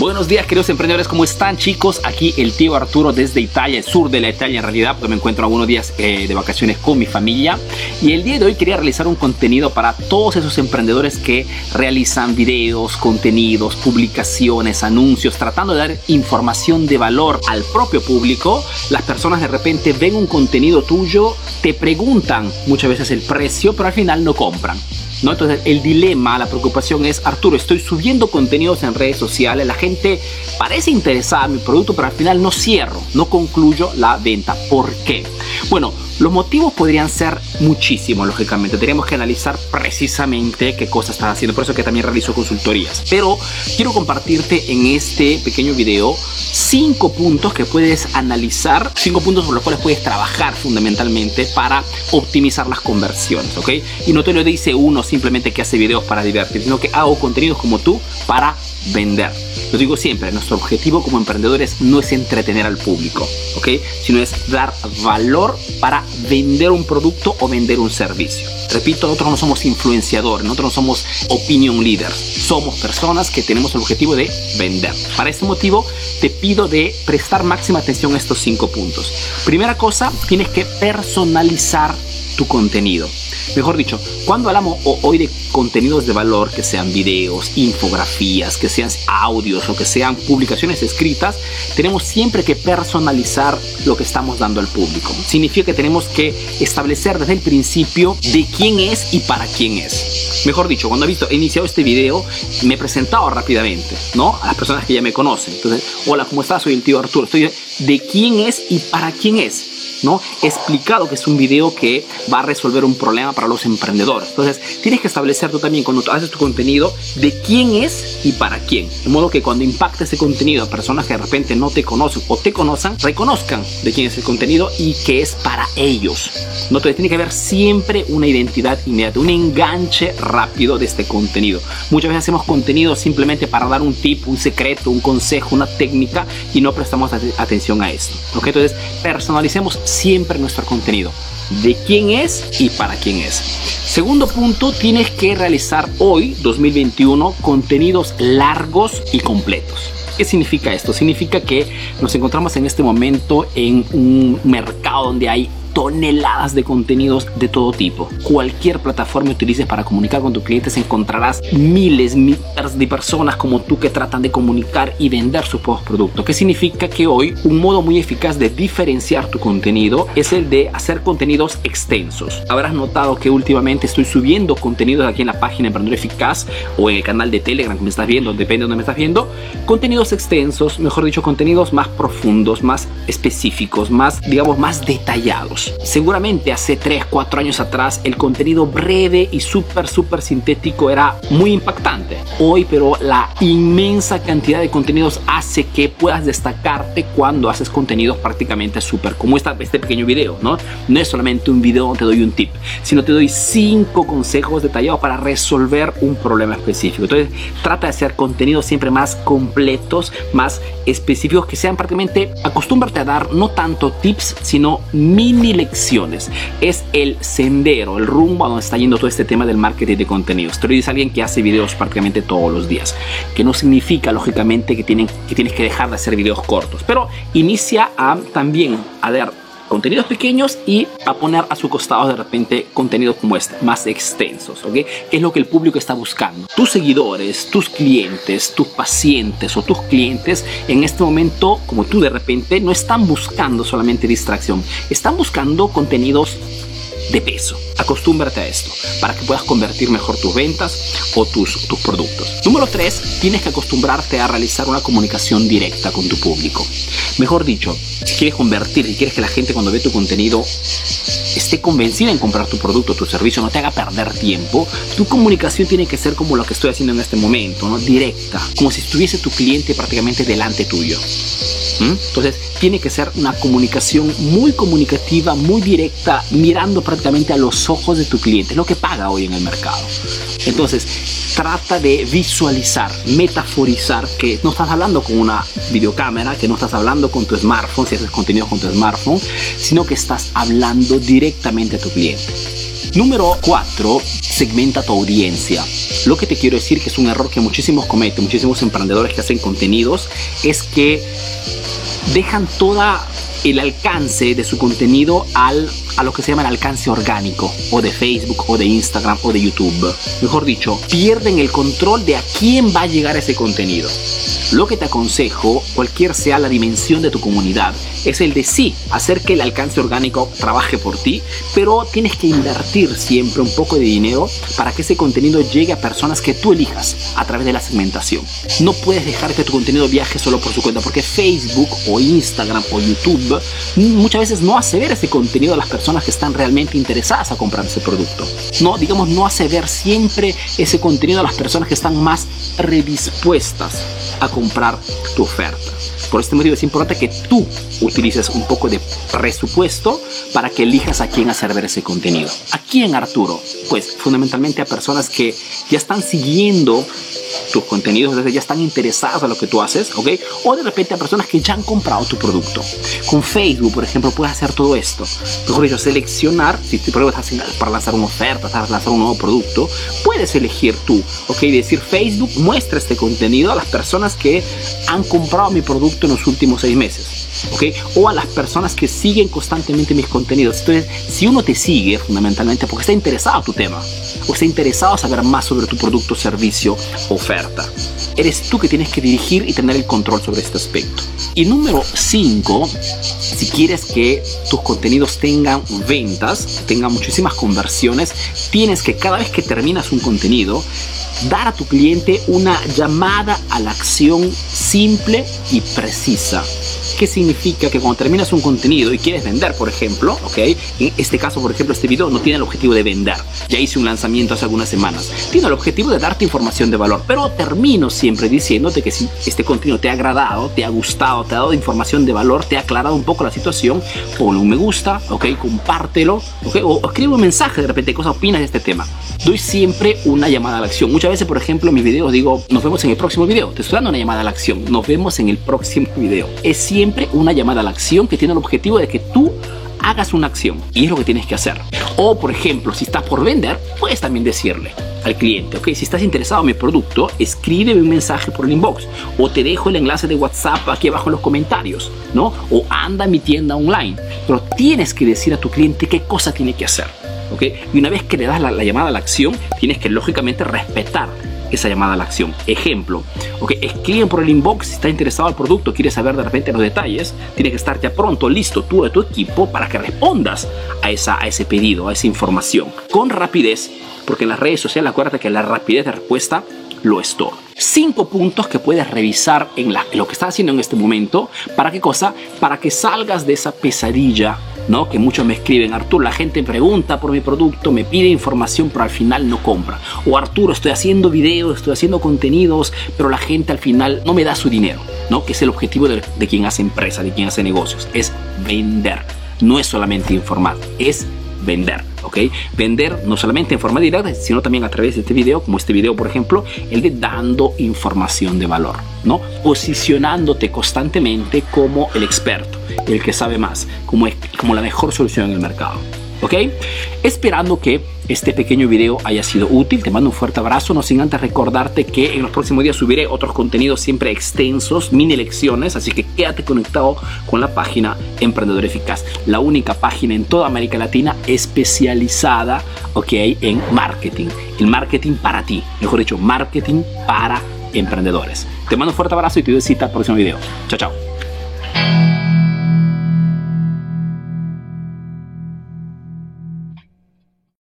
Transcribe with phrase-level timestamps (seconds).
[0.00, 2.00] Buenos días queridos emprendedores, ¿cómo están chicos?
[2.04, 5.16] Aquí el tío Arturo desde Italia, el sur de la Italia en realidad, porque me
[5.16, 7.58] encuentro algunos días eh, de vacaciones con mi familia.
[8.00, 12.34] Y el día de hoy quería realizar un contenido para todos esos emprendedores que realizan
[12.34, 18.64] videos, contenidos, publicaciones, anuncios, tratando de dar información de valor al propio público.
[18.88, 23.88] Las personas de repente ven un contenido tuyo, te preguntan muchas veces el precio, pero
[23.88, 24.78] al final no compran.
[25.22, 30.20] Entonces el dilema, la preocupación es, Arturo, estoy subiendo contenidos en redes sociales, la gente
[30.58, 34.56] parece interesada en mi producto, pero al final no cierro, no concluyo la venta.
[34.68, 35.24] ¿Por qué?
[35.68, 38.76] Bueno, los motivos podrían ser muchísimos, lógicamente.
[38.76, 41.54] Tenemos que analizar precisamente qué cosas estás haciendo.
[41.54, 43.02] Por eso que también realizo consultorías.
[43.08, 43.38] Pero
[43.76, 49.62] quiero compartirte en este pequeño video cinco puntos que puedes analizar, cinco puntos por los
[49.62, 53.70] cuales puedes trabajar fundamentalmente para optimizar las conversiones, ¿ok?
[54.06, 57.18] Y no te lo dice uno simplemente que hace videos para divertir, sino que hago
[57.18, 58.54] contenidos como tú para
[58.92, 59.32] vender.
[59.72, 63.26] Lo digo siempre, nuestro objetivo como emprendedores no es entretener al público,
[63.56, 63.68] ¿ok?
[64.02, 68.48] Sino es dar valor para vender un producto o vender un servicio.
[68.70, 73.80] Repito, nosotros no somos influenciadores, nosotros no somos opinion leaders, somos personas que tenemos el
[73.80, 74.94] objetivo de vender.
[75.16, 75.86] Para este motivo,
[76.20, 79.12] te pido de prestar máxima atención a estos cinco puntos.
[79.44, 81.94] Primera cosa, tienes que personalizar
[82.36, 83.08] tu contenido.
[83.56, 88.90] Mejor dicho, cuando hablamos hoy de contenidos de valor, que sean videos, infografías, que sean
[89.06, 91.36] audios o que sean publicaciones escritas,
[91.74, 95.12] tenemos siempre que personalizar lo que estamos dando al público.
[95.26, 100.42] Significa que tenemos que establecer desde el principio de quién es y para quién es.
[100.46, 102.24] Mejor dicho, cuando he visto, iniciado este video,
[102.62, 104.38] me he presentado rápidamente, ¿no?
[104.42, 105.54] A las personas que ya me conocen.
[105.54, 106.62] Entonces, hola, ¿cómo estás?
[106.62, 107.24] Soy el tío Arturo.
[107.24, 107.50] Estoy
[107.80, 109.79] de quién es y para quién es.
[110.02, 110.20] ¿No?
[110.42, 114.30] Explicado que es un video que va a resolver un problema para los emprendedores.
[114.30, 118.58] Entonces, tienes que establecer tú también cuando haces tu contenido de quién es y para
[118.58, 118.88] quién.
[119.04, 122.22] De modo que cuando impacte ese contenido a personas que de repente no te conocen
[122.28, 126.30] o te conozcan, reconozcan de quién es el contenido y que es para ellos.
[126.70, 131.60] No te tiene que haber siempre una identidad inmediata, un enganche rápido de este contenido.
[131.90, 136.26] Muchas veces hacemos contenido simplemente para dar un tip, un secreto, un consejo, una técnica
[136.54, 138.14] y no prestamos atención a esto.
[138.36, 138.46] ¿ok?
[138.48, 141.12] Entonces, personalicemos siempre nuestro contenido.
[141.62, 143.34] De quién es y para quién es.
[143.34, 149.90] Segundo punto, tienes que realizar hoy, 2021, contenidos largos y completos.
[150.16, 150.92] ¿Qué significa esto?
[150.92, 151.66] Significa que
[152.00, 157.72] nos encontramos en este momento en un mercado donde hay toneladas de contenidos de todo
[157.72, 158.08] tipo.
[158.22, 162.40] Cualquier plataforma que utilices para comunicar con tus clientes encontrarás miles, miles
[162.74, 166.24] de personas como tú que tratan de comunicar y vender sus productos.
[166.24, 170.70] ¿Qué significa que hoy un modo muy eficaz de diferenciar tu contenido es el de
[170.72, 172.42] hacer contenidos extensos?
[172.48, 176.46] Habrás notado que últimamente estoy subiendo contenidos aquí en la página Emprendedor Eficaz
[176.78, 178.96] o en el canal de Telegram que me estás viendo, depende de donde me estás
[178.96, 179.28] viendo,
[179.66, 185.59] contenidos extensos, mejor dicho, contenidos más profundos, más específicos, más, digamos, más detallados.
[185.82, 191.52] Seguramente hace 3, 4 años atrás el contenido breve y súper, súper sintético era muy
[191.52, 192.18] impactante.
[192.38, 198.80] Hoy, pero la inmensa cantidad de contenidos hace que puedas destacarte cuando haces contenidos prácticamente
[198.80, 200.56] súper, como esta, este pequeño video, ¿no?
[200.88, 202.50] No es solamente un video donde te doy un tip,
[202.82, 207.04] sino te doy 5 consejos detallados para resolver un problema específico.
[207.04, 207.28] Entonces,
[207.62, 213.32] trata de hacer contenidos siempre más completos, más específicos, que sean prácticamente, acostúmbrate a dar
[213.32, 216.30] no tanto tips, sino mini lecciones.
[216.60, 220.06] Es el sendero, el rumbo a donde está yendo todo este tema del marketing de
[220.06, 220.58] contenidos.
[220.58, 222.94] Te lo dice alguien que hace videos prácticamente todos los días.
[223.34, 226.82] Que no significa, lógicamente, que, tienen, que tienes que dejar de hacer videos cortos.
[226.86, 229.32] Pero inicia a también a dar
[229.70, 234.64] contenidos pequeños y a poner a su costado de repente contenidos como este, más extensos,
[234.64, 234.84] ¿ok?
[235.12, 236.48] es lo que el público está buscando.
[236.56, 242.10] Tus seguidores, tus clientes, tus pacientes o tus clientes en este momento, como tú de
[242.10, 244.60] repente, no están buscando solamente distracción,
[244.90, 246.36] están buscando contenidos
[247.12, 247.56] de peso.
[247.78, 248.70] Acostúmbrate a esto
[249.00, 252.40] para que puedas convertir mejor tus ventas o tus, tus productos.
[252.44, 256.66] Número 3, tienes que acostumbrarte a realizar una comunicación directa con tu público.
[257.20, 257.76] Mejor dicho,
[258.06, 262.16] si quieres convertir, si quieres que la gente cuando ve tu contenido esté convencida en
[262.16, 266.14] comprar tu producto, tu servicio, no te haga perder tiempo, tu comunicación tiene que ser
[266.14, 267.76] como lo que estoy haciendo en este momento, ¿no?
[267.76, 270.98] directa, como si estuviese tu cliente prácticamente delante tuyo.
[271.80, 271.92] ¿Mm?
[272.08, 277.98] Entonces, tiene que ser una comunicación muy comunicativa, muy directa, mirando prácticamente a los ojos
[277.98, 279.82] de tu cliente, lo que paga hoy en el mercado.
[280.46, 280.86] Entonces,
[281.34, 287.10] trata de visualizar, metaforizar que no estás hablando con una videocámara, que no estás hablando
[287.10, 289.20] con tu smartphone, si haces contenido con tu smartphone,
[289.58, 292.59] sino que estás hablando directamente a tu cliente.
[292.94, 295.64] Número 4, segmenta tu audiencia.
[296.06, 299.20] Lo que te quiero decir que es un error que muchísimos cometen, muchísimos emprendedores que
[299.20, 300.08] hacen contenidos,
[300.42, 301.00] es que
[302.12, 303.06] dejan toda
[303.44, 307.80] el alcance de su contenido al, a lo que se llama el alcance orgánico, o
[307.80, 309.94] de Facebook, o de Instagram, o de YouTube.
[310.20, 313.88] Mejor dicho, pierden el control de a quién va a llegar ese contenido.
[314.52, 317.72] Lo que te aconsejo, cualquier sea la dimensión de tu comunidad,
[318.04, 321.22] es el de sí, hacer que el alcance orgánico trabaje por ti,
[321.54, 325.80] pero tienes que invertir siempre un poco de dinero para que ese contenido llegue a
[325.80, 328.24] personas que tú elijas a través de la segmentación.
[328.60, 332.62] No puedes dejar que tu contenido viaje solo por su cuenta, porque Facebook o Instagram
[332.72, 333.40] o YouTube
[333.76, 337.36] muchas veces no hace ver ese contenido a las personas que están realmente interesadas a
[337.36, 338.26] comprar ese producto.
[338.60, 342.26] No, digamos, no hace ver siempre ese contenido a las personas que están más
[342.58, 343.82] redispuestas
[344.20, 344.78] a comprar
[345.16, 345.69] tu oferta.
[346.10, 347.46] Por este motivo es importante que tú
[347.80, 348.80] utilices un poco de
[349.12, 350.00] presupuesto
[350.32, 352.28] para que elijas a quién hacer ver ese contenido.
[352.52, 353.40] ¿A quién, Arturo?
[353.68, 355.34] Pues fundamentalmente a personas que
[355.70, 356.84] ya están siguiendo
[357.52, 360.08] tus contenidos, desde ya están interesados en lo que tú haces, ¿ok?
[360.44, 362.62] O de repente a personas que ya han comprado tu producto.
[363.06, 365.04] Con Facebook, por ejemplo, puedes hacer todo esto.
[365.48, 367.14] Mejor dicho, seleccionar, si te pruebas
[367.58, 369.68] para lanzar una oferta, para lanzar un nuevo producto,
[370.04, 371.40] puedes elegir tú, ¿ok?
[371.40, 374.42] Decir, Facebook muestra este contenido a las personas que
[374.86, 377.19] han comprado mi producto en los últimos seis meses.
[377.52, 377.64] ¿Ok?
[377.96, 380.60] O a las personas que siguen constantemente mis contenidos.
[380.60, 383.82] Entonces, si uno te sigue fundamentalmente porque está interesado en tu tema,
[384.26, 386.76] o está interesado en saber más sobre tu producto, servicio,
[387.08, 387.68] oferta,
[388.16, 391.02] eres tú que tienes que dirigir y tener el control sobre este aspecto.
[391.34, 392.68] Y número 5,
[393.10, 398.12] si quieres que tus contenidos tengan ventas, tengan muchísimas conversiones,
[398.50, 400.62] tienes que cada vez que terminas un contenido,
[401.28, 406.42] dar a tu cliente una llamada a la acción simple y precisa.
[407.00, 407.70] ¿Qué significa?
[407.70, 410.36] Que cuando terminas un contenido y quieres vender, por ejemplo, ¿ok?
[410.80, 413.16] En este caso, por ejemplo, este video no tiene el objetivo de vender.
[413.48, 415.10] Ya hice un lanzamiento hace algunas semanas.
[415.32, 417.02] Tiene el objetivo de darte información de valor.
[417.06, 421.34] Pero termino siempre diciéndote que si este contenido te ha agradado, te ha gustado, te
[421.34, 423.82] ha dado información de valor, te ha aclarado un poco la situación,
[424.18, 425.24] ponle un me gusta, ¿ok?
[425.38, 426.56] Compártelo, ¿ok?
[426.64, 428.86] O escribe un mensaje de repente, ¿qué opinas de este tema?
[429.24, 430.92] Doy siempre una llamada a la acción.
[430.92, 433.48] Muchas veces, por ejemplo, en mis videos digo, nos vemos en el próximo video.
[433.48, 434.66] Te estoy dando una llamada a la acción.
[434.70, 436.28] Nos vemos en el próximo video.
[436.42, 439.32] Es siempre una llamada a la acción que tiene el objetivo de que tú
[439.82, 441.60] hagas una acción y es lo que tienes que hacer.
[441.96, 444.72] O por ejemplo, si estás por vender, puedes también decirle
[445.04, 448.86] al cliente, ok, si estás interesado en mi producto, escríbeme un mensaje por el inbox
[449.18, 452.34] o te dejo el enlace de WhatsApp aquí abajo en los comentarios, ¿no?
[452.50, 453.96] O anda a mi tienda online.
[454.26, 456.86] Pero tienes que decir a tu cliente qué cosa tiene que hacer,
[457.32, 457.42] ok.
[457.72, 460.44] Y una vez que le das la, la llamada a la acción, tienes que lógicamente
[460.44, 461.08] respetar
[461.50, 462.34] esa llamada a la acción.
[462.46, 463.02] Ejemplo,
[463.40, 466.62] ok, escriben por el inbox si está interesado al producto, quiere saber de repente los
[466.62, 470.48] detalles, tiene que estar ya pronto, listo, tú de tu equipo para que respondas
[470.82, 473.70] a, esa, a ese pedido, a esa información, con rapidez,
[474.06, 476.42] porque en las redes sociales acuérdate que la rapidez de respuesta
[476.82, 477.32] lo es todo.
[477.56, 481.30] Cinco puntos que puedes revisar en, la, en lo que estás haciendo en este momento.
[481.56, 482.14] ¿Para qué cosa?
[482.38, 484.38] Para que salgas de esa pesadilla
[484.68, 484.88] ¿no?
[484.88, 488.84] Que muchos me escriben, Arturo, la gente pregunta por mi producto, me pide información, pero
[488.84, 489.80] al final no compra.
[490.06, 494.22] O Arturo, estoy haciendo videos, estoy haciendo contenidos, pero la gente al final no me
[494.22, 494.80] da su dinero,
[495.10, 495.24] ¿no?
[495.24, 498.12] Que es el objetivo de, de quien hace empresa, de quien hace negocios, es
[498.46, 499.00] vender.
[499.40, 501.06] No es solamente informar, es
[501.42, 501.82] vender.
[502.02, 502.18] ¿ok?
[502.56, 505.72] Vender no solamente en forma directa, sino también a través de este video, como este
[505.72, 509.20] video por ejemplo, el de dando información de valor, ¿no?
[509.42, 514.06] Posicionándote constantemente como el experto, el que sabe más, como,
[514.38, 515.78] como la mejor solución en el mercado.
[516.22, 516.34] ¿Ok?
[517.02, 521.00] Esperando que este pequeño video haya sido útil, te mando un fuerte abrazo, no sin
[521.00, 525.92] antes recordarte que en los próximos días subiré otros contenidos siempre extensos, mini lecciones, así
[525.92, 526.96] que quédate conectado
[527.26, 532.62] con la página Emprendedor Eficaz, la única página en toda América Latina especializada,
[532.94, 533.12] ¿ok?
[533.12, 537.40] En marketing, el marketing para ti, mejor dicho, marketing para
[537.72, 538.46] emprendedores.
[538.68, 540.38] Te mando un fuerte abrazo y te doy cita al próximo video.
[540.68, 541.09] Chao, chao.